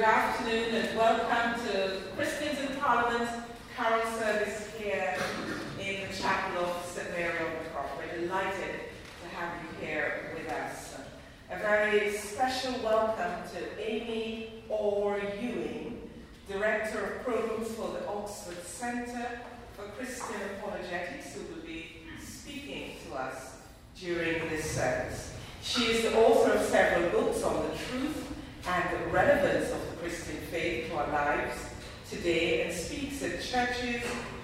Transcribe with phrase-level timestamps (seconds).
[0.00, 3.28] Good afternoon and welcome to Christians in Parliament
[3.76, 5.14] Carol service here
[5.78, 7.98] in the Chapel of St Mary Undercroft.
[7.98, 8.80] We're delighted
[9.22, 10.94] to have you here with us.
[11.50, 16.08] A very special welcome to Amy Orr Ewing,
[16.48, 19.42] Director of Programs for the Oxford Centre
[19.76, 23.56] for Christian Apologetics, who will be speaking to us
[24.00, 25.34] during this service.
[25.62, 28.28] She is the author of several books on the truth
[28.66, 31.58] and the relevance of the Christian faith to our lives
[32.10, 34.02] today and speaks at churches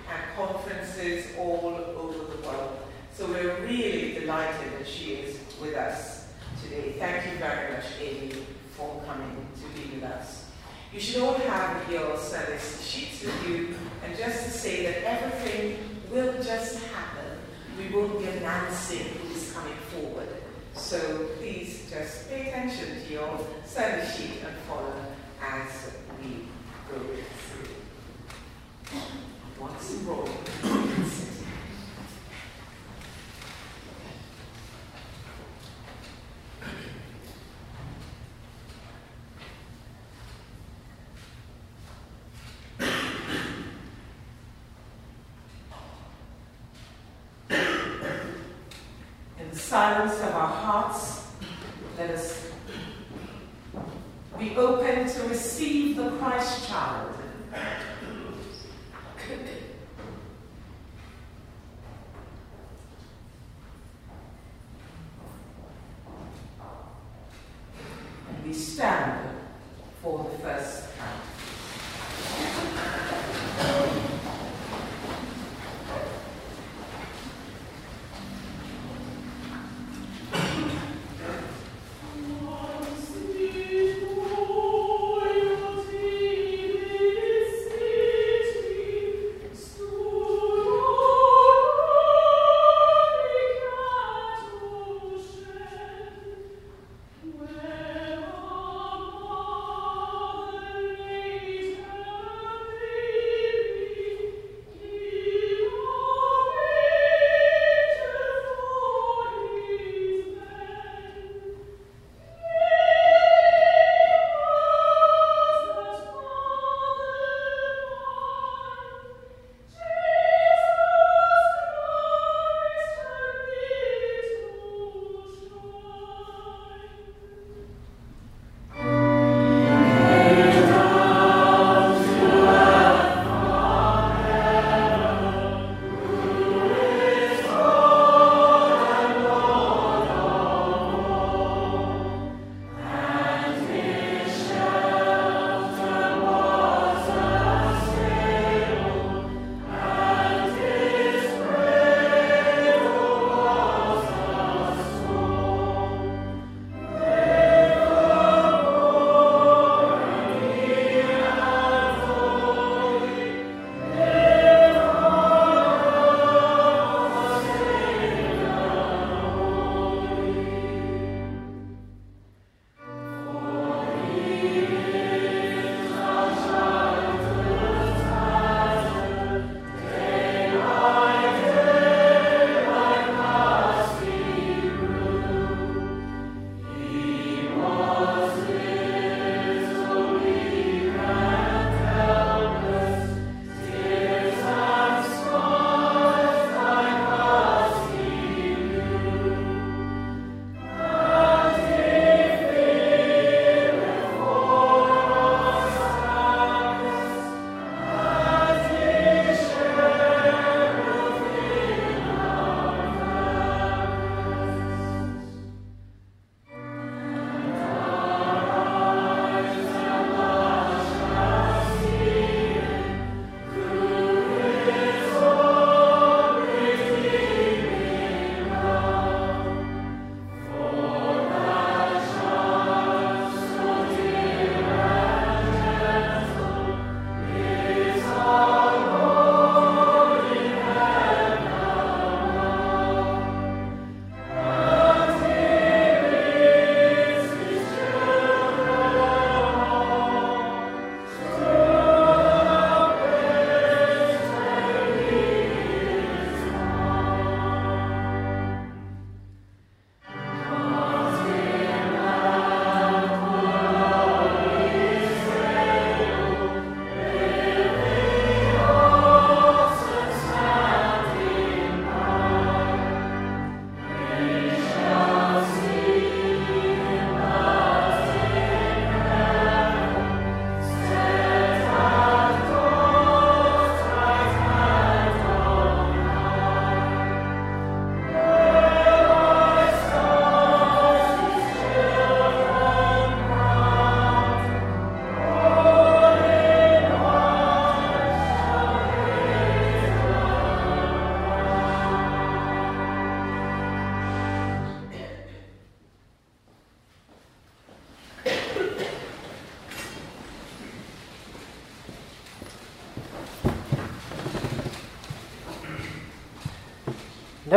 [0.09, 2.79] and conferences all over the world.
[3.12, 6.29] So we're really delighted that she is with us
[6.62, 6.95] today.
[6.98, 8.33] Thank you very much, Amy,
[8.77, 10.51] for coming to be with us.
[10.93, 13.74] You should all have your service sheets with you,
[14.05, 15.79] and just to say that everything
[16.10, 17.38] will just happen.
[17.79, 20.29] We won't be announcing who's coming forward.
[20.77, 24.95] So please just pay attention to your service sheet and follow
[25.43, 25.91] as
[26.23, 26.47] we
[26.89, 27.77] go through.
[30.07, 30.30] Enrolled,
[49.38, 51.29] In the silence of our hearts,
[51.96, 52.51] let us
[54.37, 57.12] be open to receive the Christ child.
[68.28, 69.21] And we stand
[70.03, 71.35] for the first count.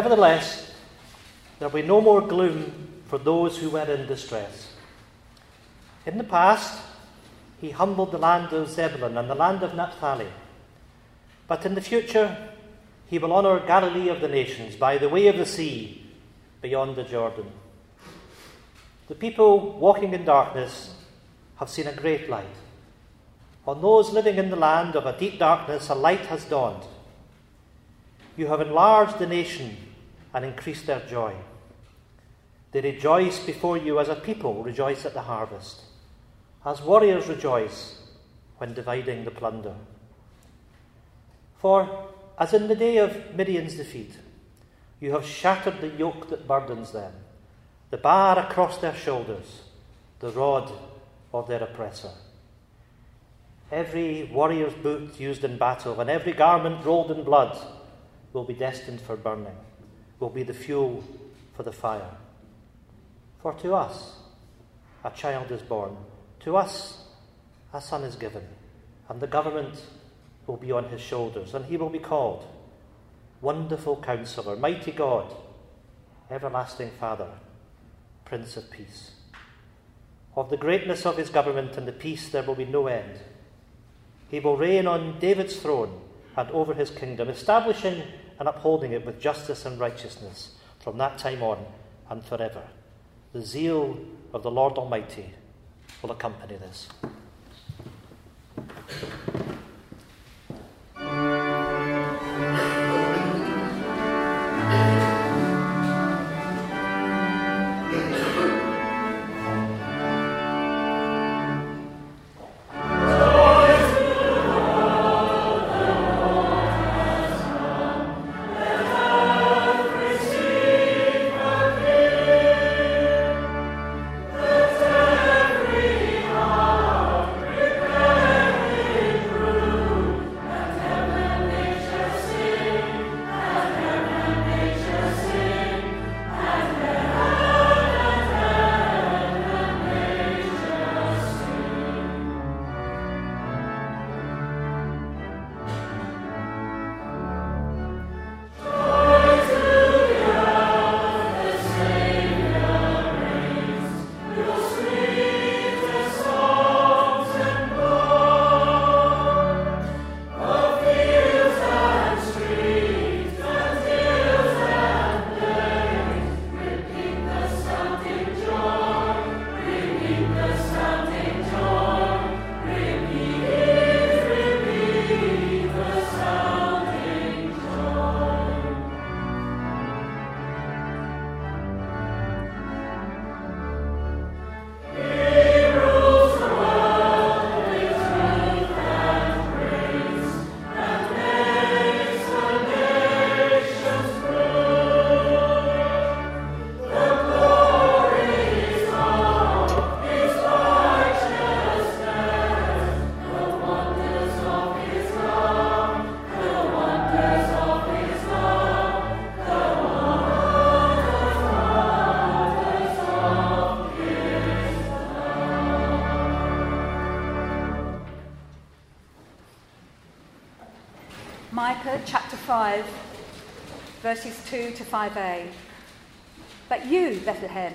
[0.10, 0.74] Nevertheless,
[1.60, 4.74] there will be no more gloom for those who were in distress.
[6.04, 6.82] In the past,
[7.62, 10.26] he humbled the land of Zebulun and the land of Naphtali.
[11.48, 12.36] But in the future,
[13.06, 16.04] he will honour Galilee of the nations by the way of the sea
[16.60, 17.46] beyond the Jordan.
[19.10, 20.96] The people walking in darkness
[21.58, 22.58] have seen a great light.
[23.68, 26.82] On those living in the land of a deep darkness, a light has dawned.
[28.36, 29.78] You have enlarged the nation
[30.34, 31.34] and increase their joy.
[32.72, 35.82] They rejoice before you as a people rejoice at the harvest,
[36.66, 37.98] as warriors rejoice
[38.58, 39.76] when dividing the plunder.
[41.58, 44.18] For, as in the day of Midian's defeat,
[45.00, 47.14] you have shattered the yoke that burdens them,
[47.90, 49.64] the bar across their shoulders,
[50.20, 50.72] the rod
[51.34, 52.12] of their oppressor.
[53.72, 57.58] Every warrior's boot used in battle and every garment rolled in blood
[58.34, 59.56] will be destined for burning,
[60.20, 61.04] will be the fuel
[61.56, 62.12] for the fire.
[63.42, 64.18] For to us
[65.04, 65.96] a child is born,
[66.42, 67.06] to us
[67.74, 68.44] a son is given,
[69.08, 69.84] and the government
[70.48, 72.46] will be on his shoulders, and he will be called
[73.42, 75.34] Wonderful Counselor, Mighty God,
[76.30, 77.30] Everlasting Father,
[78.26, 79.12] Prince of Peace.
[80.36, 83.20] Of the greatness of his government and the peace there will be no end.
[84.30, 86.02] He will reign on David's throne
[86.36, 88.04] and over his kingdom, establishing
[88.40, 91.66] and upholding it with justice and righteousness from that time on
[92.10, 92.64] and forever.
[93.34, 94.00] The zeal
[94.34, 95.34] of the Lord Almighty
[96.02, 96.88] will accompany this.
[224.50, 225.48] 2 to 5a.
[226.70, 227.72] But you, Bethlehem,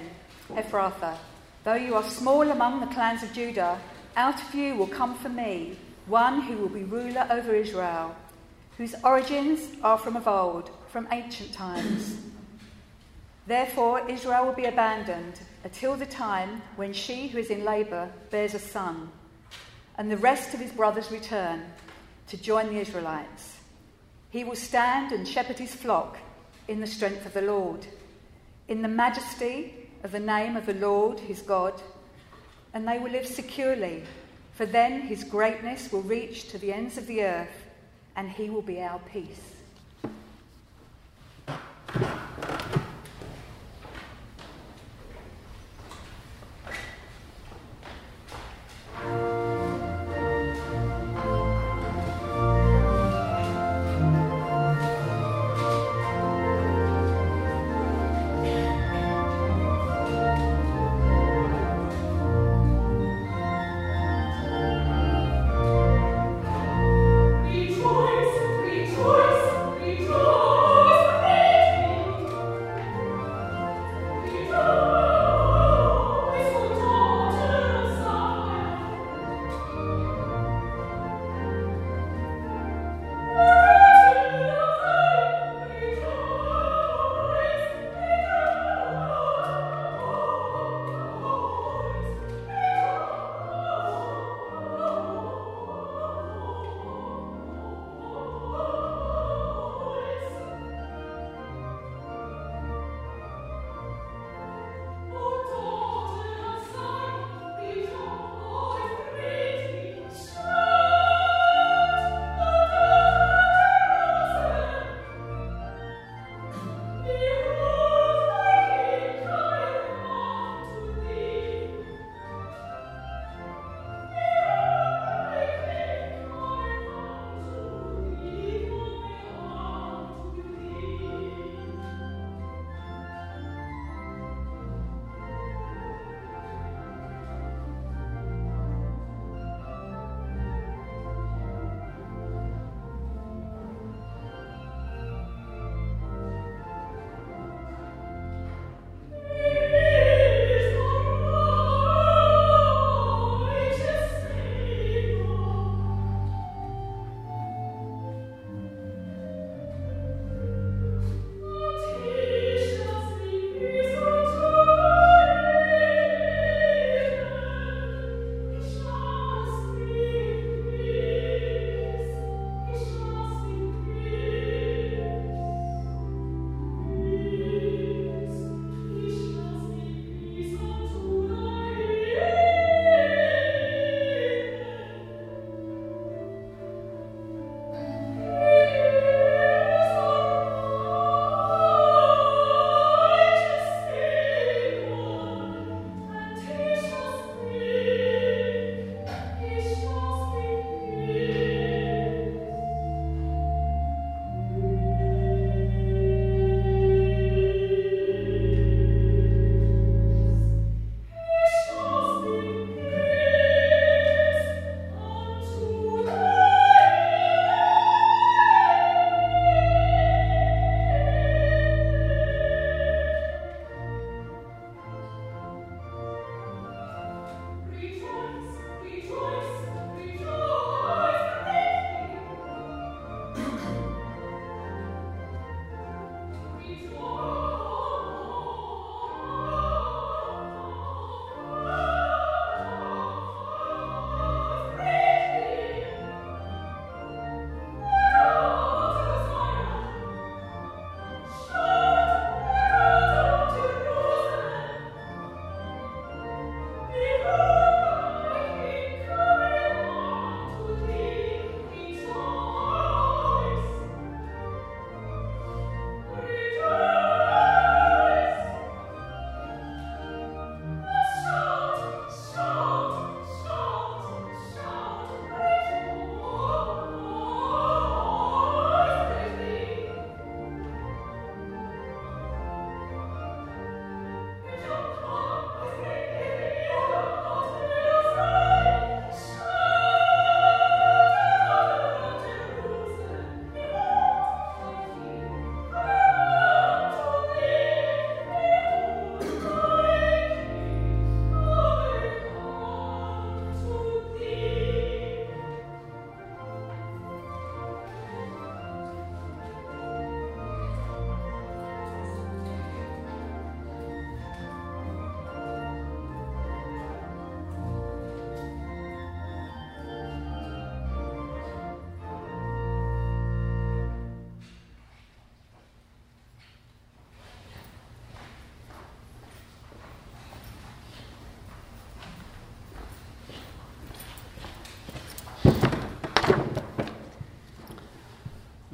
[0.51, 1.17] Ephrathah,
[1.63, 3.81] though you are small among the clans of Judah,
[4.17, 5.77] out of you will come for me
[6.07, 8.17] one who will be ruler over Israel,
[8.77, 12.17] whose origins are from of old, from ancient times.
[13.47, 18.55] Therefore, Israel will be abandoned until the time when she who is in labour bears
[18.55, 19.13] a son,
[19.97, 21.63] and the rest of his brothers return
[22.27, 23.59] to join the Israelites.
[24.31, 26.19] He will stand and shepherd his flock
[26.69, 27.87] in the strength of the Lord,
[28.69, 31.75] in the majesty of the name of the Lord his God,
[32.73, 34.03] and they will live securely,
[34.55, 37.67] for then his greatness will reach to the ends of the earth,
[38.17, 39.55] and he will be our peace.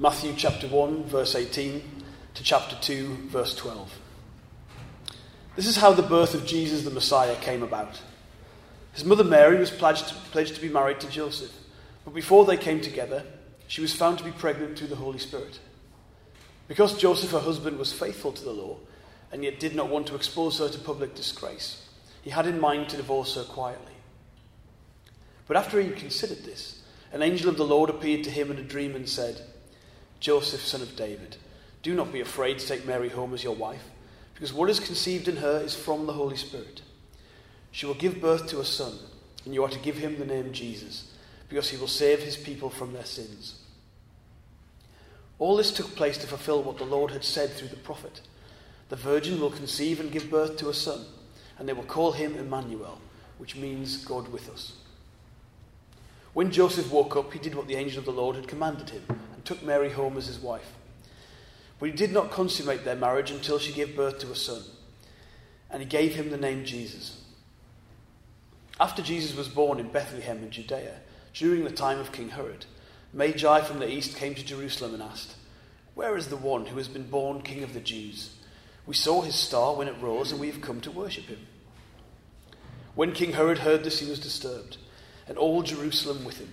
[0.00, 1.83] Matthew chapter 1, verse 18
[2.33, 3.99] to chapter 2, verse 12.
[5.57, 8.00] This is how the birth of Jesus the Messiah came about.
[8.95, 11.52] His mother Mary was pledged, pledged to be married to Joseph,
[12.07, 13.25] but before they came together,
[13.69, 15.61] she was found to be pregnant through the Holy Spirit.
[16.66, 18.78] Because Joseph, her husband, was faithful to the law
[19.30, 21.87] and yet did not want to expose her to public disgrace,
[22.23, 23.92] he had in mind to divorce her quietly.
[25.47, 28.62] But after he considered this, an angel of the Lord appeared to him in a
[28.62, 29.42] dream and said,
[30.21, 31.37] Joseph, son of David,
[31.83, 33.85] do not be afraid to take Mary home as your wife,
[34.35, 36.83] because what is conceived in her is from the Holy Spirit.
[37.73, 38.93] She will give birth to a son,
[39.45, 41.11] and you are to give him the name Jesus,
[41.49, 43.61] because he will save his people from their sins.
[45.39, 48.21] All this took place to fulfill what the Lord had said through the prophet
[48.91, 51.07] The virgin will conceive and give birth to a son,
[51.59, 53.00] and they will call him Emmanuel,
[53.39, 54.73] which means God with us.
[56.35, 59.03] When Joseph woke up, he did what the angel of the Lord had commanded him,
[59.40, 60.75] and took Mary home as his wife.
[61.78, 64.61] But he did not consummate their marriage until she gave birth to a son,
[65.70, 67.23] and he gave him the name Jesus.
[68.78, 70.97] After Jesus was born in Bethlehem in Judea,
[71.32, 72.66] during the time of King Herod,
[73.14, 75.37] Magi from the east came to Jerusalem and asked,
[75.94, 78.35] Where is the one who has been born King of the Jews?
[78.85, 81.47] We saw his star when it rose, and we have come to worship him.
[82.94, 84.76] When King Herod heard this, he was disturbed,
[85.26, 86.52] and all Jerusalem with him.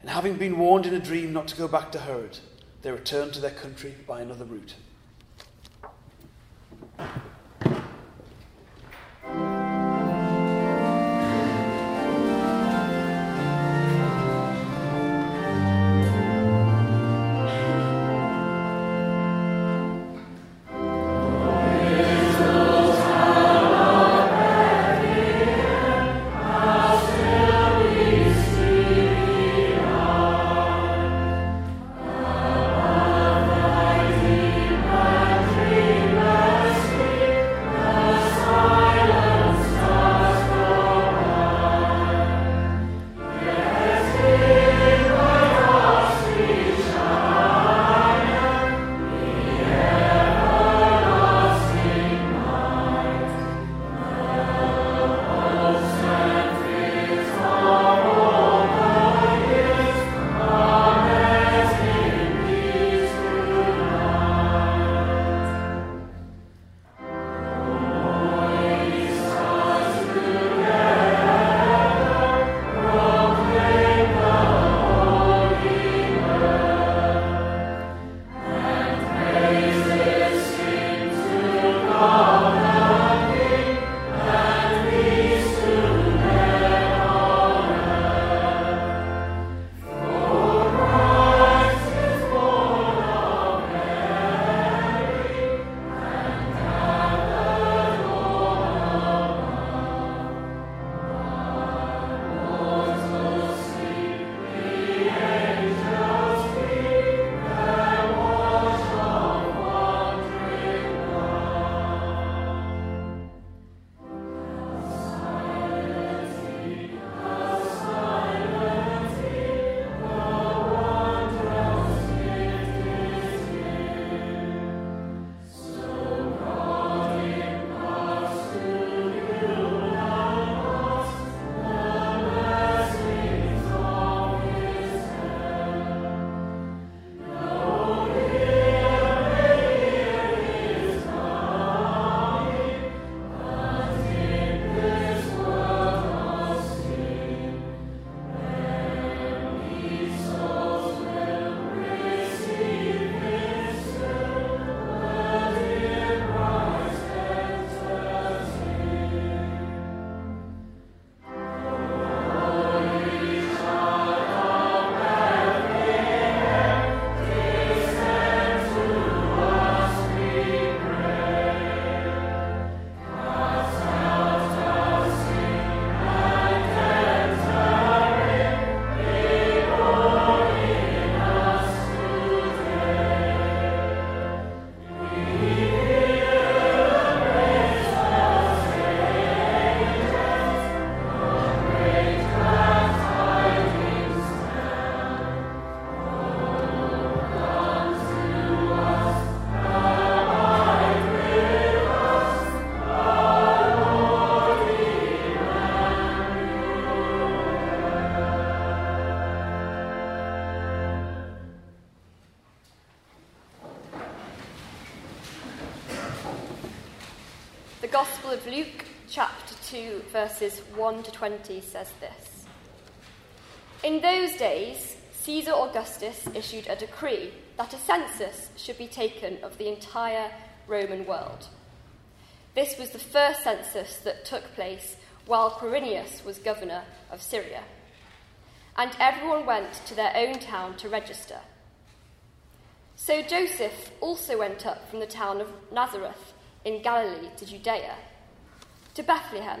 [0.00, 2.38] And having been warned in a dream not to go back to Herod,
[2.82, 4.74] they returned to their country by another route.
[220.10, 222.46] Verses 1 to 20, says this
[223.82, 229.58] In those days, Caesar Augustus issued a decree that a census should be taken of
[229.58, 230.30] the entire
[230.66, 231.46] Roman world.
[232.54, 234.96] This was the first census that took place
[235.26, 237.62] while Quirinius was governor of Syria.
[238.76, 241.40] And everyone went to their own town to register.
[242.96, 247.94] So Joseph also went up from the town of Nazareth in Galilee to Judea,
[248.94, 249.60] to Bethlehem,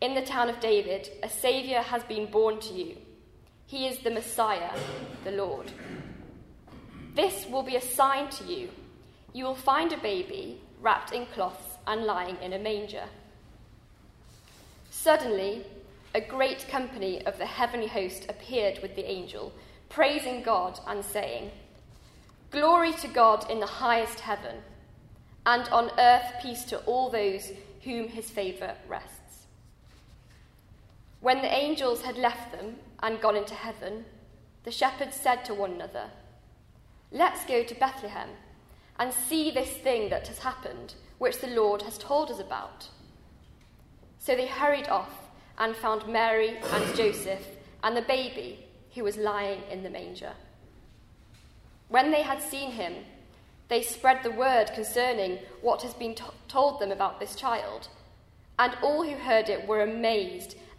[0.00, 2.96] in the town of David, a Saviour has been born to you.
[3.66, 4.76] He is the Messiah,
[5.24, 5.70] the Lord.
[7.14, 8.70] This will be a sign to you.
[9.32, 13.04] You will find a baby wrapped in cloths and lying in a manger.
[14.90, 15.64] Suddenly,
[16.14, 19.52] a great company of the heavenly host appeared with the angel,
[19.88, 21.50] praising God and saying,
[22.50, 24.56] Glory to God in the highest heaven,
[25.46, 29.19] and on earth peace to all those whom his favour rests.
[31.20, 34.04] When the angels had left them and gone into heaven,
[34.64, 36.10] the shepherds said to one another,
[37.12, 38.30] Let's go to Bethlehem
[38.98, 42.88] and see this thing that has happened, which the Lord has told us about.
[44.18, 47.44] So they hurried off and found Mary and Joseph
[47.82, 50.32] and the baby who was lying in the manger.
[51.88, 52.94] When they had seen him,
[53.68, 56.16] they spread the word concerning what has been
[56.48, 57.88] told them about this child,
[58.58, 60.56] and all who heard it were amazed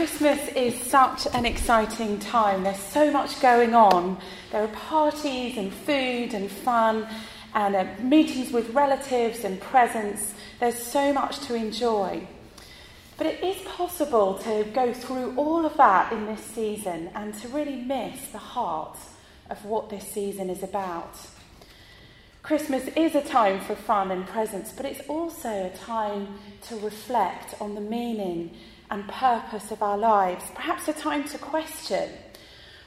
[0.00, 2.62] Christmas is such an exciting time.
[2.62, 4.18] There's so much going on.
[4.50, 7.06] There are parties and food and fun
[7.54, 10.32] and uh, meetings with relatives and presents.
[10.58, 12.26] There's so much to enjoy.
[13.18, 17.48] But it is possible to go through all of that in this season and to
[17.48, 18.96] really miss the heart
[19.50, 21.14] of what this season is about.
[22.42, 27.54] Christmas is a time for fun and presents, but it's also a time to reflect
[27.60, 28.56] on the meaning
[28.90, 32.10] and purpose of our lives, perhaps a time to question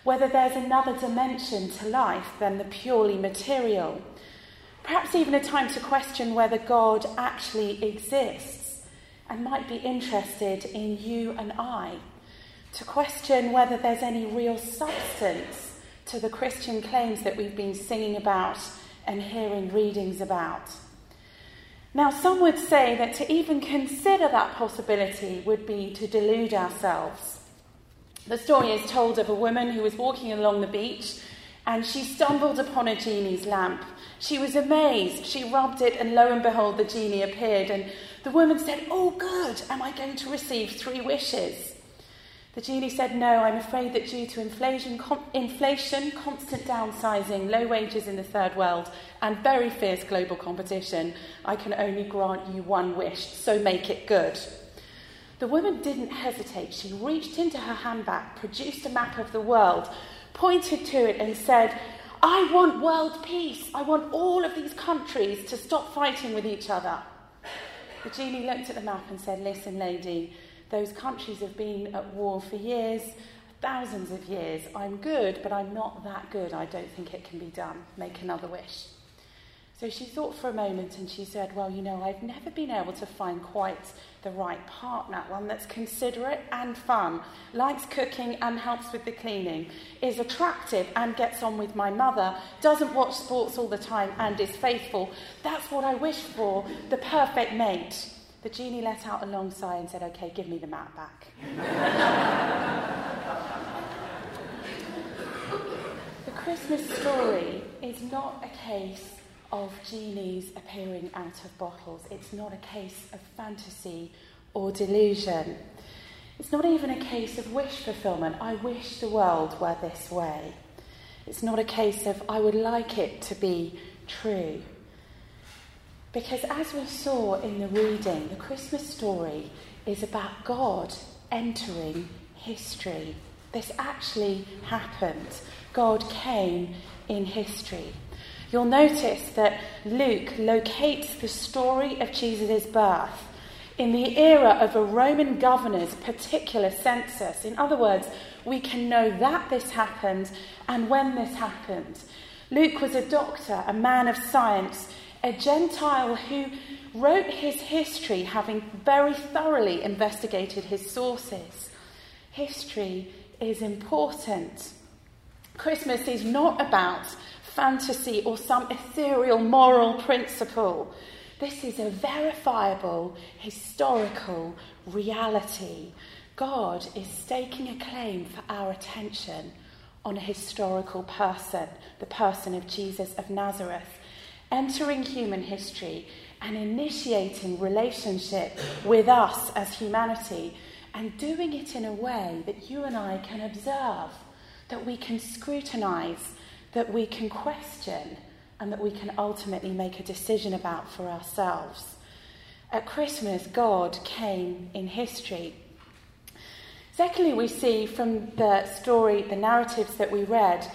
[0.04, 4.02] whether there's another dimension to life than the purely material.
[4.84, 8.82] Perhaps even a time to question whether God actually exists
[9.30, 11.96] and might be interested in you and I.
[12.74, 18.18] To question whether there's any real substance to the Christian claims that we've been singing
[18.18, 18.60] about
[19.08, 20.70] and hearing readings about.
[21.94, 27.40] Now, some would say that to even consider that possibility would be to delude ourselves.
[28.26, 31.20] The story is told of a woman who was walking along the beach
[31.66, 33.84] and she stumbled upon a genie's lamp.
[34.20, 35.26] She was amazed.
[35.26, 37.70] She rubbed it, and lo and behold, the genie appeared.
[37.70, 37.92] And
[38.24, 41.76] the woman said, Oh, good, am I going to receive three wishes?
[42.54, 47.68] The genie said, No, I'm afraid that due to inflation, com- inflation, constant downsizing, low
[47.68, 48.92] wages in the third world,
[49.24, 54.06] and very fierce global competition, I can only grant you one wish, so make it
[54.06, 54.40] good.
[55.40, 56.76] The woman didn't hesitate.
[56.76, 59.90] She reached into her handbag, produced a map of the world,
[60.34, 61.76] pointed to it, and said,
[62.22, 63.68] I want world peace.
[63.74, 67.00] I want all of these countries to stop fighting with each other.
[68.04, 70.34] The genie looked at the map and said, Listen, lady,
[70.74, 73.04] those countries have been at war for years,
[73.62, 74.64] thousands of years.
[74.76, 76.52] I'm good, but I'm not that good.
[76.52, 77.84] I don't think it can be done.
[77.96, 78.88] Make another wish.
[79.80, 82.72] So she thought for a moment and she said, Well, you know, I've never been
[82.72, 87.22] able to find quite the right partner, one that's considerate and fun,
[87.54, 89.70] likes cooking and helps with the cleaning,
[90.02, 94.40] is attractive and gets on with my mother, doesn't watch sports all the time and
[94.40, 95.12] is faithful.
[95.44, 98.13] That's what I wish for, the perfect mate.
[98.44, 101.28] The genie let out a long sigh and said, Okay, give me the map back.
[106.26, 109.14] the Christmas story is not a case
[109.54, 112.02] of genies appearing out of bottles.
[112.12, 114.12] It's not a case of fantasy
[114.54, 115.56] or delusion.
[116.38, 118.36] It's not even a case of wish fulfillment.
[118.42, 120.54] I wish the world were this way.
[121.26, 124.62] It's not a case of I would like it to be true.
[126.14, 129.52] Because as we saw in the reading, the Christmas story
[129.86, 130.94] is about God
[131.32, 133.16] entering history.
[133.52, 135.28] This actually happened.
[135.74, 136.76] God came
[137.10, 137.94] in history
[138.54, 143.28] you'll notice that Luke locates the story of Jesus' birth
[143.80, 147.44] in the era of a Roman governor's particular census.
[147.44, 148.08] In other words,
[148.46, 150.30] we can know that this happened
[150.70, 152.00] and when this happened.
[152.52, 154.88] Luke was a doctor, a man of science,
[155.24, 156.46] a Gentile who
[156.94, 161.70] wrote his history having very thoroughly investigated his sources.
[162.32, 163.08] History
[163.40, 164.74] is important.
[165.58, 167.06] Christmas is not about
[167.56, 170.94] fantasy or some ethereal moral principle.
[171.40, 174.56] This is a verifiable historical
[174.88, 175.92] reality.
[176.36, 179.54] God is staking a claim for our attention
[180.04, 184.00] on a historical person, the person of Jesus of Nazareth,
[184.54, 186.08] entering human history
[186.42, 190.56] and initiating relationship with us as humanity
[190.94, 194.12] and doing it in a way that you and I can observe,
[194.70, 196.34] that we can scrutinize,
[196.74, 198.16] that we can question
[198.60, 201.96] and that we can ultimately make a decision about for ourselves.
[202.72, 205.56] At Christmas, God came in history.
[206.96, 210.68] Secondly, we see from the story, the narratives that we read,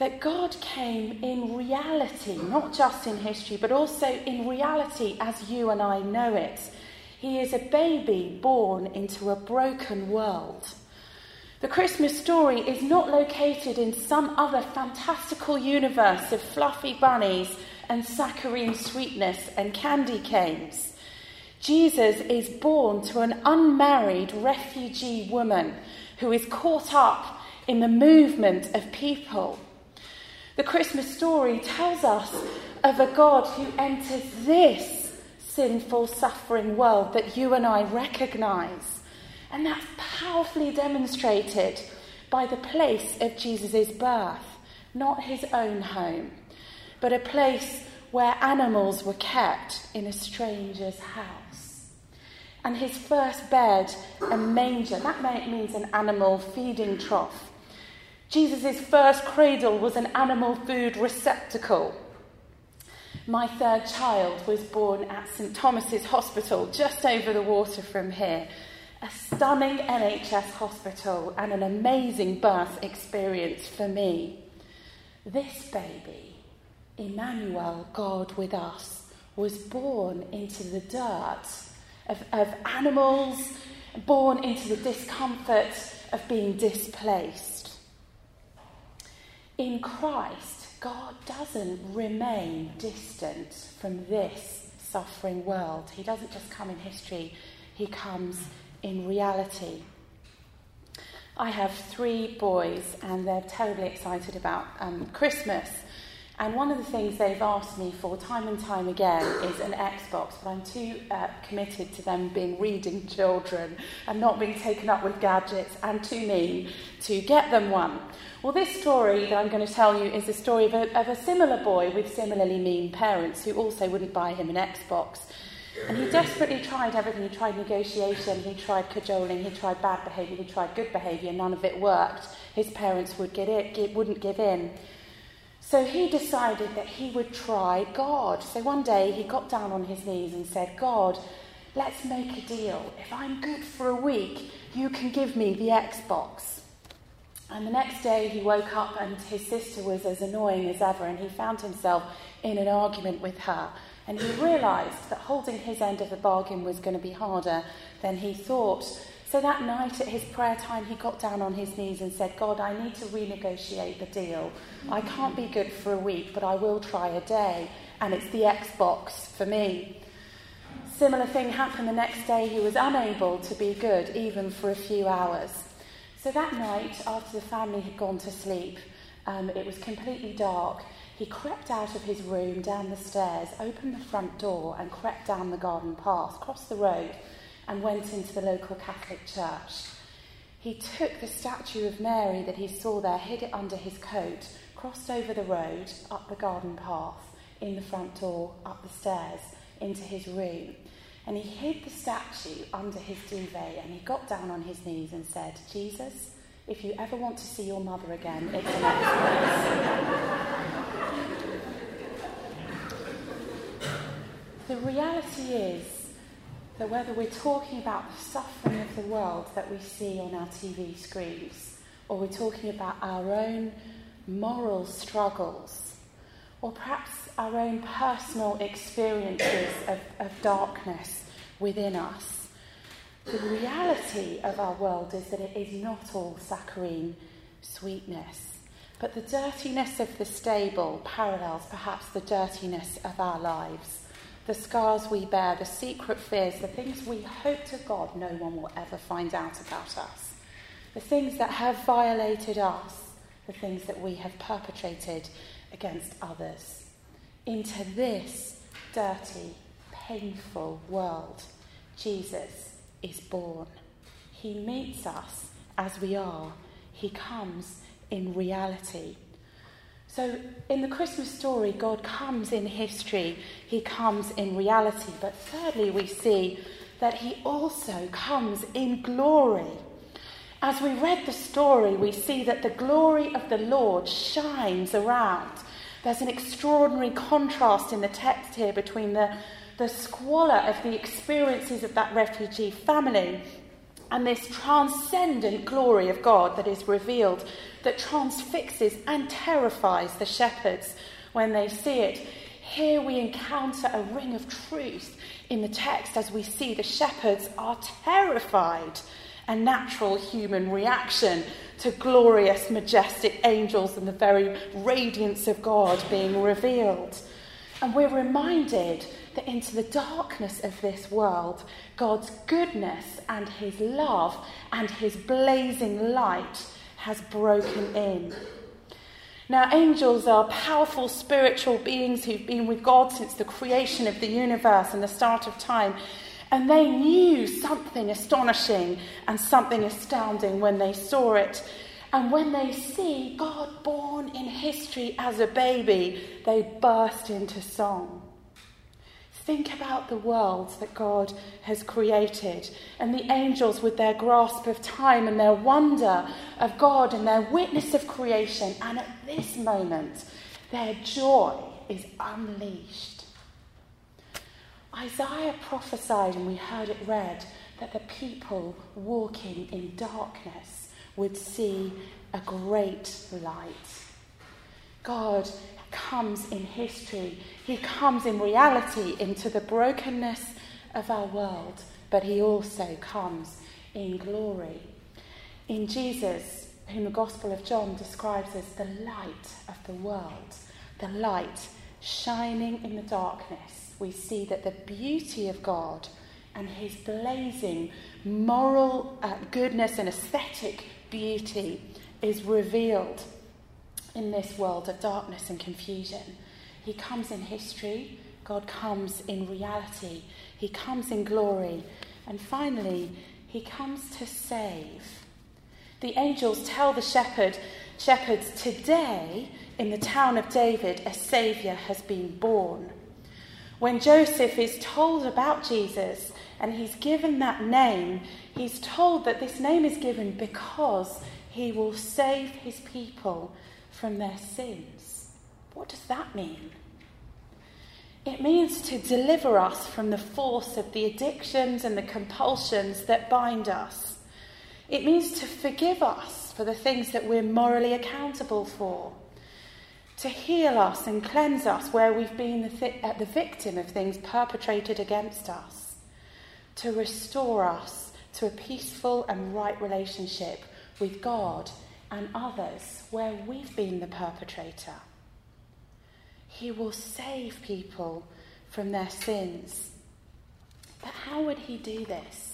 [0.00, 5.68] that God came in reality, not just in history, but also in reality as you
[5.68, 6.58] and I know it.
[7.18, 10.66] He is a baby born into a broken world.
[11.60, 17.54] The Christmas story is not located in some other fantastical universe of fluffy bunnies
[17.90, 20.94] and saccharine sweetness and candy canes.
[21.60, 25.74] Jesus is born to an unmarried refugee woman
[26.20, 29.58] who is caught up in the movement of people.
[30.56, 32.34] The Christmas story tells us
[32.82, 39.00] of a God who enters this sinful, suffering world that you and I recognize.
[39.52, 41.80] And that's powerfully demonstrated
[42.30, 44.44] by the place of Jesus' birth,
[44.94, 46.30] not his own home,
[47.00, 51.86] but a place where animals were kept in a stranger's house.
[52.64, 53.94] And his first bed,
[54.30, 57.50] a manger, that means an animal feeding trough.
[58.30, 61.92] Jesus' first cradle was an animal food receptacle.
[63.26, 68.46] My third child was born at St Thomas's Hospital, just over the water from here
[69.02, 74.44] a stunning NHS hospital and an amazing birth experience for me.
[75.24, 76.36] This baby,
[76.98, 81.42] Emmanuel, God with us, was born into the dirt
[82.08, 83.54] of, of animals,
[84.06, 85.74] born into the discomfort
[86.12, 87.49] of being displaced.
[89.60, 95.90] In Christ, God doesn't remain distant from this suffering world.
[95.90, 97.34] He doesn't just come in history,
[97.74, 98.40] He comes
[98.82, 99.82] in reality.
[101.36, 105.68] I have three boys, and they're terribly excited about um, Christmas.
[106.38, 109.72] And one of the things they've asked me for time and time again is an
[109.72, 114.88] Xbox, but I'm too uh, committed to them being reading children and not being taken
[114.88, 116.70] up with gadgets and too mean
[117.02, 118.00] to get them one.
[118.42, 121.08] Well, this story that I'm going to tell you is the story of a, of
[121.08, 125.18] a similar boy with similarly mean parents who also wouldn't buy him an Xbox.
[125.86, 127.28] And he desperately tried everything.
[127.28, 131.34] He tried negotiation, he tried cajoling, he tried bad behaviour, he tried good behaviour.
[131.34, 132.28] None of it worked.
[132.54, 134.70] His parents would get it, wouldn't give in.
[135.60, 138.42] So he decided that he would try God.
[138.42, 141.18] So one day he got down on his knees and said, God,
[141.74, 142.90] let's make a deal.
[142.98, 146.59] If I'm good for a week, you can give me the Xbox.
[147.52, 151.04] And the next day he woke up and his sister was as annoying as ever,
[151.04, 152.04] and he found himself
[152.42, 153.68] in an argument with her.
[154.06, 157.64] And he realised that holding his end of the bargain was going to be harder
[158.02, 158.84] than he thought.
[159.30, 162.34] So that night at his prayer time, he got down on his knees and said,
[162.36, 164.50] God, I need to renegotiate the deal.
[164.90, 167.70] I can't be good for a week, but I will try a day.
[168.00, 170.02] And it's the Xbox for me.
[170.96, 172.48] Similar thing happened the next day.
[172.48, 175.69] He was unable to be good, even for a few hours.
[176.22, 178.78] So that night, after the family had gone to sleep,
[179.26, 180.82] um, it was completely dark.
[181.16, 185.26] He crept out of his room, down the stairs, opened the front door, and crept
[185.26, 187.12] down the garden path, crossed the road,
[187.68, 189.86] and went into the local Catholic church.
[190.58, 194.46] He took the statue of Mary that he saw there, hid it under his coat,
[194.76, 199.40] crossed over the road, up the garden path, in the front door, up the stairs,
[199.80, 200.74] into his room.
[201.26, 205.12] And he hid the statue under his duvet and he got down on his knees
[205.12, 206.30] and said, Jesus,
[206.66, 208.82] if you ever want to see your mother again, it's in
[214.68, 216.10] the reality is
[216.78, 220.46] that whether we're talking about the suffering of the world that we see on our
[220.46, 221.78] TV screens,
[222.08, 223.72] or we're talking about our own
[224.28, 225.96] moral struggles,
[226.62, 231.24] or perhaps our own personal experiences of, of darkness
[231.58, 232.48] within us,
[233.24, 237.16] the reality of our world is that it is not all saccharine
[237.62, 238.58] sweetness.
[238.98, 244.00] But the dirtiness of the stable parallels perhaps the dirtiness of our lives
[244.46, 248.56] the scars we bear, the secret fears, the things we hope to God no one
[248.56, 250.34] will ever find out about us,
[250.92, 253.10] the things that have violated us,
[253.46, 255.28] the things that we have perpetrated
[255.72, 256.79] against others.
[257.46, 258.60] Into this
[258.92, 259.54] dirty,
[259.92, 261.42] painful world,
[261.96, 263.66] Jesus is born.
[264.30, 266.52] He meets us as we are,
[266.92, 269.16] He comes in reality.
[270.06, 275.12] So, in the Christmas story, God comes in history, He comes in reality.
[275.20, 276.58] But thirdly, we see
[276.98, 279.70] that He also comes in glory.
[280.62, 285.50] As we read the story, we see that the glory of the Lord shines around.
[286.02, 289.36] There's an extraordinary contrast in the text here between the,
[289.76, 293.42] the squalor of the experiences of that refugee family
[294.10, 297.46] and this transcendent glory of God that is revealed,
[297.82, 300.94] that transfixes and terrifies the shepherds
[301.32, 302.18] when they see it.
[302.18, 305.16] Here we encounter a ring of truth
[305.48, 309.00] in the text as we see the shepherds are terrified,
[309.50, 311.42] a natural human reaction
[311.76, 317.18] to glorious, majestic angels and the very radiance of God being revealed.
[317.82, 321.64] And we're reminded that into the darkness of this world,
[321.96, 324.36] God's goodness and his love
[324.70, 326.64] and his blazing light
[326.98, 328.32] has broken in.
[329.48, 334.28] Now, angels are powerful spiritual beings who've been with God since the creation of the
[334.28, 335.94] universe and the start of time.
[336.52, 338.98] And they knew something astonishing
[339.28, 341.62] and something astounding when they saw it.
[342.12, 348.22] And when they see God born in history as a baby, they burst into song.
[349.44, 351.32] Think about the worlds that God
[351.62, 356.28] has created and the angels with their grasp of time and their wonder
[356.58, 358.74] of God and their witness of creation.
[358.82, 360.24] And at this moment,
[360.70, 363.19] their joy is unleashed.
[364.96, 367.44] Isaiah prophesied, and we heard it read,
[367.78, 371.92] that the people walking in darkness would see
[372.34, 374.04] a great light.
[375.02, 375.48] God
[375.90, 377.38] comes in history.
[377.64, 380.42] He comes in reality into the brokenness
[380.94, 383.56] of our world, but he also comes
[383.94, 384.80] in glory.
[385.68, 390.54] In Jesus, whom the Gospel of John describes as the light of the world,
[390.98, 391.68] the light
[392.00, 396.08] shining in the darkness, we see that the beauty of God
[396.54, 397.92] and his blazing
[398.24, 401.80] moral uh, goodness and aesthetic beauty
[402.22, 403.22] is revealed
[404.14, 406.36] in this world of darkness and confusion.
[406.84, 410.22] He comes in history, God comes in reality,
[410.56, 411.84] He comes in glory,
[412.26, 413.10] and finally,
[413.46, 415.02] He comes to save.
[416.00, 417.58] The angels tell the shepherd,
[417.98, 422.90] shepherds, today in the town of David, a Saviour has been born.
[423.80, 428.20] When Joseph is told about Jesus and he's given that name,
[428.54, 433.52] he's told that this name is given because he will save his people
[433.90, 435.30] from their sins.
[435.72, 436.72] What does that mean?
[438.26, 443.30] It means to deliver us from the force of the addictions and the compulsions that
[443.30, 444.18] bind us.
[444.90, 449.14] It means to forgive us for the things that we're morally accountable for.
[450.20, 454.18] To heal us and cleanse us where we've been the, th- the victim of things
[454.18, 455.96] perpetrated against us.
[456.76, 460.60] To restore us to a peaceful and right relationship
[460.98, 461.70] with God
[462.10, 465.00] and others where we've been the perpetrator.
[466.48, 468.26] He will save people
[468.68, 469.90] from their sins.
[471.00, 472.49] But how would he do this?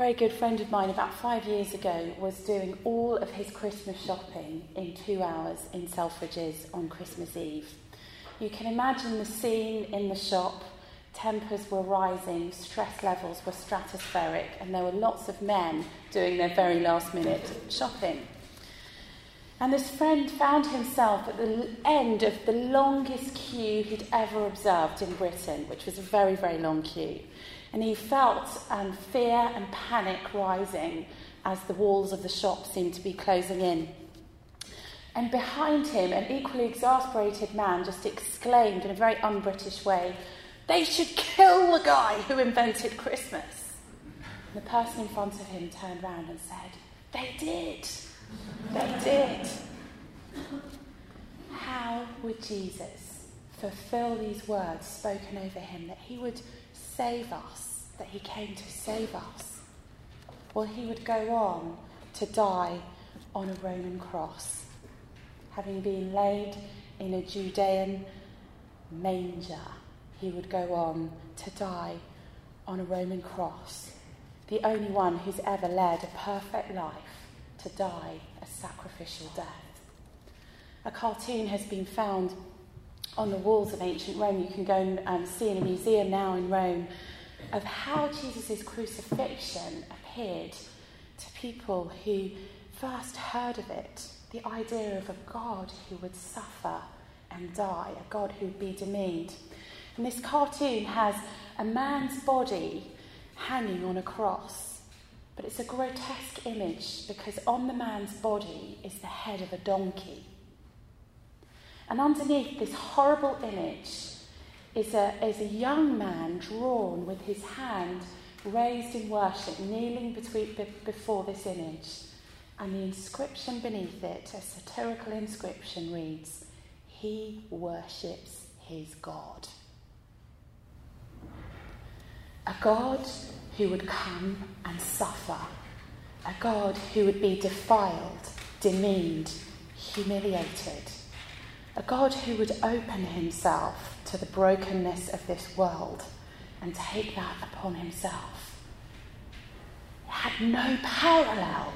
[0.00, 4.02] Very good friend of mine about five years ago was doing all of his Christmas
[4.02, 7.68] shopping in two hours in Selfridges on Christmas Eve.
[8.38, 10.64] You can imagine the scene in the shop.
[11.12, 16.54] Tempers were rising, stress levels were stratospheric, and there were lots of men doing their
[16.54, 18.22] very last minute shopping.
[19.60, 25.02] And this friend found himself at the end of the longest queue he'd ever observed
[25.02, 27.20] in Britain, which was a very, very long queue.
[27.72, 31.06] And he felt um, fear and panic rising
[31.44, 33.88] as the walls of the shop seemed to be closing in.
[35.14, 40.16] And behind him, an equally exasperated man just exclaimed in a very un British way,
[40.66, 43.74] They should kill the guy who invented Christmas.
[44.52, 46.70] And the person in front of him turned round and said,
[47.12, 47.88] They did.
[48.72, 49.48] They did.
[51.52, 53.26] How would Jesus
[53.58, 56.40] fulfill these words spoken over him that he would
[57.00, 59.62] save us, that he came to save us?
[60.52, 61.78] Well, he would go on
[62.18, 62.78] to die
[63.34, 64.66] on a Roman cross,
[65.52, 66.54] having been laid
[66.98, 68.04] in a Judean
[68.90, 69.66] manger.
[70.20, 71.96] He would go on to die
[72.68, 73.92] on a Roman cross,
[74.48, 77.16] the only one who's ever led a perfect life
[77.62, 79.80] to die a sacrificial death.
[80.84, 82.34] A cartoon has been found
[83.16, 84.40] on the walls of ancient Rome.
[84.40, 86.88] You can go and um, see in a museum now in Rome
[87.52, 92.30] of how Jesus' crucifixion appeared to people who
[92.72, 94.06] first heard of it.
[94.30, 96.80] The idea of a God who would suffer
[97.30, 99.34] and die, a God who would be demeaned.
[99.96, 101.14] And this cartoon has
[101.58, 102.90] a man's body
[103.34, 104.80] hanging on a cross.
[105.36, 109.58] But it's a grotesque image because on the man's body is the head of a
[109.58, 110.24] donkey.
[111.90, 114.14] And underneath this horrible image
[114.76, 118.02] is a, is a young man drawn with his hand
[118.44, 122.04] raised in worship, kneeling between, before this image.
[122.60, 126.44] And the inscription beneath it, a satirical inscription, reads,
[126.86, 129.48] He worships his God.
[132.46, 133.04] A God
[133.56, 135.38] who would come and suffer,
[136.24, 138.28] a God who would be defiled,
[138.60, 139.32] demeaned,
[139.74, 140.84] humiliated,
[141.80, 146.04] a God who would open himself to the brokenness of this world
[146.60, 148.54] and take that upon himself.
[150.06, 151.72] It had no parallel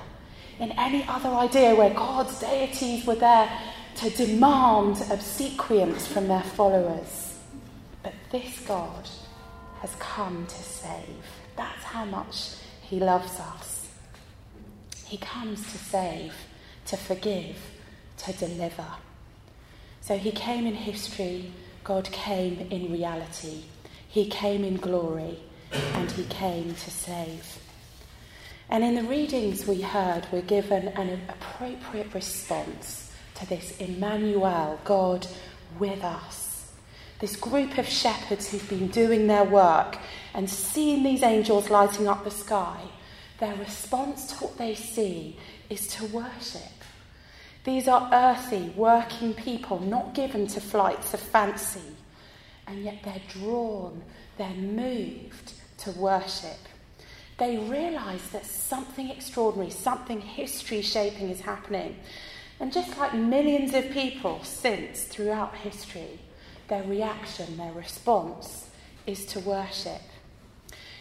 [0.61, 3.51] in any other idea where God's deities were there
[3.97, 7.39] to demand obsequience from their followers.
[8.03, 9.09] But this God
[9.81, 11.25] has come to save.
[11.57, 13.89] That's how much He loves us.
[15.07, 16.35] He comes to save,
[16.89, 17.57] to forgive,
[18.19, 18.85] to deliver.
[20.05, 21.53] So He came in history,
[21.83, 23.65] God came in reality.
[24.07, 25.41] He came in glory,
[25.73, 27.59] and He came to save.
[28.69, 35.27] And in the readings we heard, we're given an appropriate response to this Emmanuel, God
[35.79, 36.45] with us
[37.25, 39.97] this group of shepherds who've been doing their work
[40.35, 42.79] and seeing these angels lighting up the sky,
[43.39, 45.39] their response to what they see
[45.71, 46.84] is to worship.
[47.65, 51.97] These are earthy, working people, not given to flights of fancy,
[52.67, 54.03] and yet they're drawn,
[54.37, 56.59] they're moved to worship.
[57.39, 61.97] They realise that something extraordinary, something history shaping is happening.
[62.61, 66.21] And just like millions of people since throughout history,
[66.69, 68.69] their reaction, their response
[69.07, 70.03] is to worship.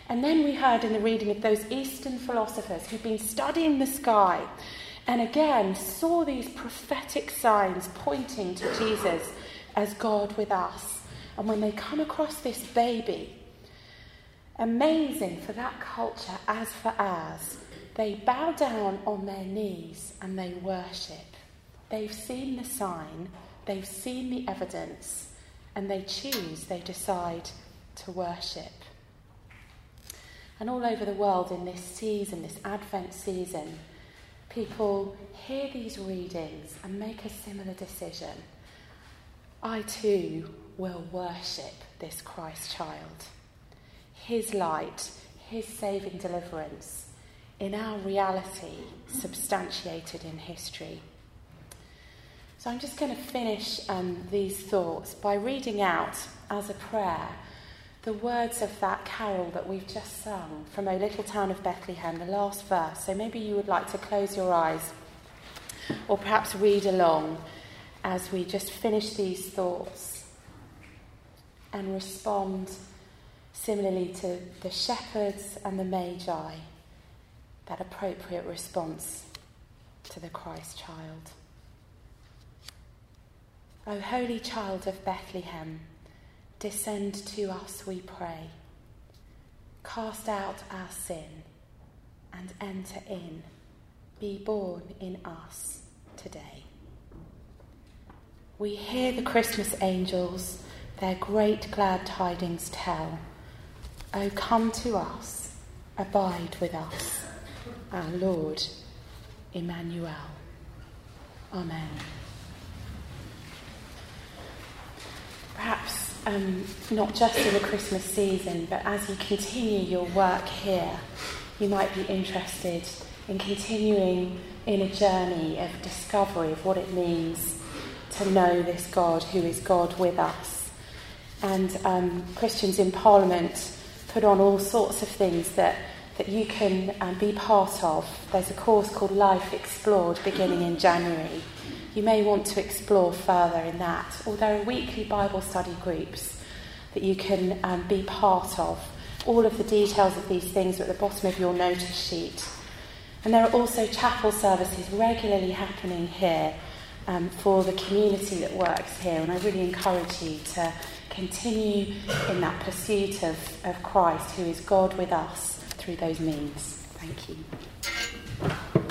[0.09, 3.86] And then we heard in the reading of those Eastern philosophers who've been studying the
[3.86, 4.41] sky
[5.08, 9.32] and again saw these prophetic signs pointing to Jesus
[9.76, 11.01] as God with us.
[11.38, 13.36] And when they come across this baby,
[14.58, 17.58] amazing for that culture as for ours,
[17.95, 21.18] they bow down on their knees and they worship.
[21.89, 23.30] They've seen the sign,
[23.66, 25.30] they've seen the evidence,
[25.76, 27.49] and they choose, they decide
[27.97, 28.72] to worship.
[30.60, 33.80] And all over the world in this season, this Advent season,
[34.54, 35.16] people
[35.47, 38.36] hear these readings and make a similar decision.
[39.62, 43.26] I too will worship this Christ child.
[44.14, 45.12] His light,
[45.49, 47.08] his saving deliverance
[47.60, 51.01] in our reality, substantiated in history.
[52.58, 56.18] So I'm just going to finish um, these thoughts by reading out
[56.49, 57.30] as a prayer
[58.04, 62.20] the words of that carol that we've just sung from O Little Town of Bethlehem,
[62.20, 63.06] the last verse.
[63.06, 64.91] So maybe you would like to close your eyes
[66.10, 67.41] or perhaps read along
[68.04, 70.26] as we just finish these thoughts
[71.72, 72.70] and respond
[73.54, 76.56] similarly to the shepherds and the magi,
[77.68, 79.24] that appropriate response
[80.10, 81.32] to the Christ child.
[83.88, 85.80] O holy child of Bethlehem,
[86.64, 88.49] descend to us, we pray.
[89.84, 91.43] Cast out our sin
[92.32, 93.43] and enter in.
[94.22, 95.82] Be born in us
[96.16, 96.64] today.
[98.59, 100.64] We hear the Christmas angels
[101.01, 103.20] their great glad tidings tell.
[104.14, 105.57] O come to us,
[105.97, 107.26] abide with us,
[107.91, 108.64] our Lord
[109.53, 110.30] Emmanuel.
[111.53, 111.89] Amen.
[115.55, 120.99] Perhaps um, not just in the Christmas season, but as you continue your work here,
[121.59, 122.84] you might be interested
[123.28, 127.59] in continuing in a journey of discovery of what it means
[128.11, 130.69] to know this God who is God with us.
[131.41, 133.76] And um, Christians in Parliament
[134.09, 135.76] put on all sorts of things that,
[136.17, 138.07] that you can um, be part of.
[138.32, 141.41] There's a course called Life Explored beginning in January.
[141.96, 144.22] You may want to explore further in that.
[144.26, 146.41] Or there are weekly Bible study groups
[146.94, 148.84] that you can um, be part of.
[149.26, 152.48] All of the details of these things are at the bottom of your notice sheet.
[153.24, 156.54] And there are also chapel services regularly happening here
[157.08, 159.22] um, for the community that works here.
[159.22, 160.74] And I really encourage you to
[161.10, 161.94] continue
[162.30, 166.86] in that pursuit of, of Christ, who is God with us through those means.
[166.98, 168.82] Thank you.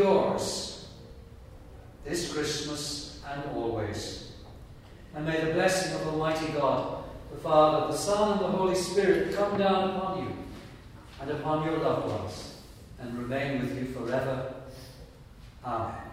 [0.00, 0.88] yours
[2.04, 4.32] this Christmas and always.
[5.14, 9.34] And may the blessing of Almighty God, the Father, the Son, and the Holy Spirit
[9.34, 10.36] come down upon you
[11.20, 12.54] and upon your loved ones
[12.98, 14.54] and remain with you forever.
[15.64, 16.09] Amen.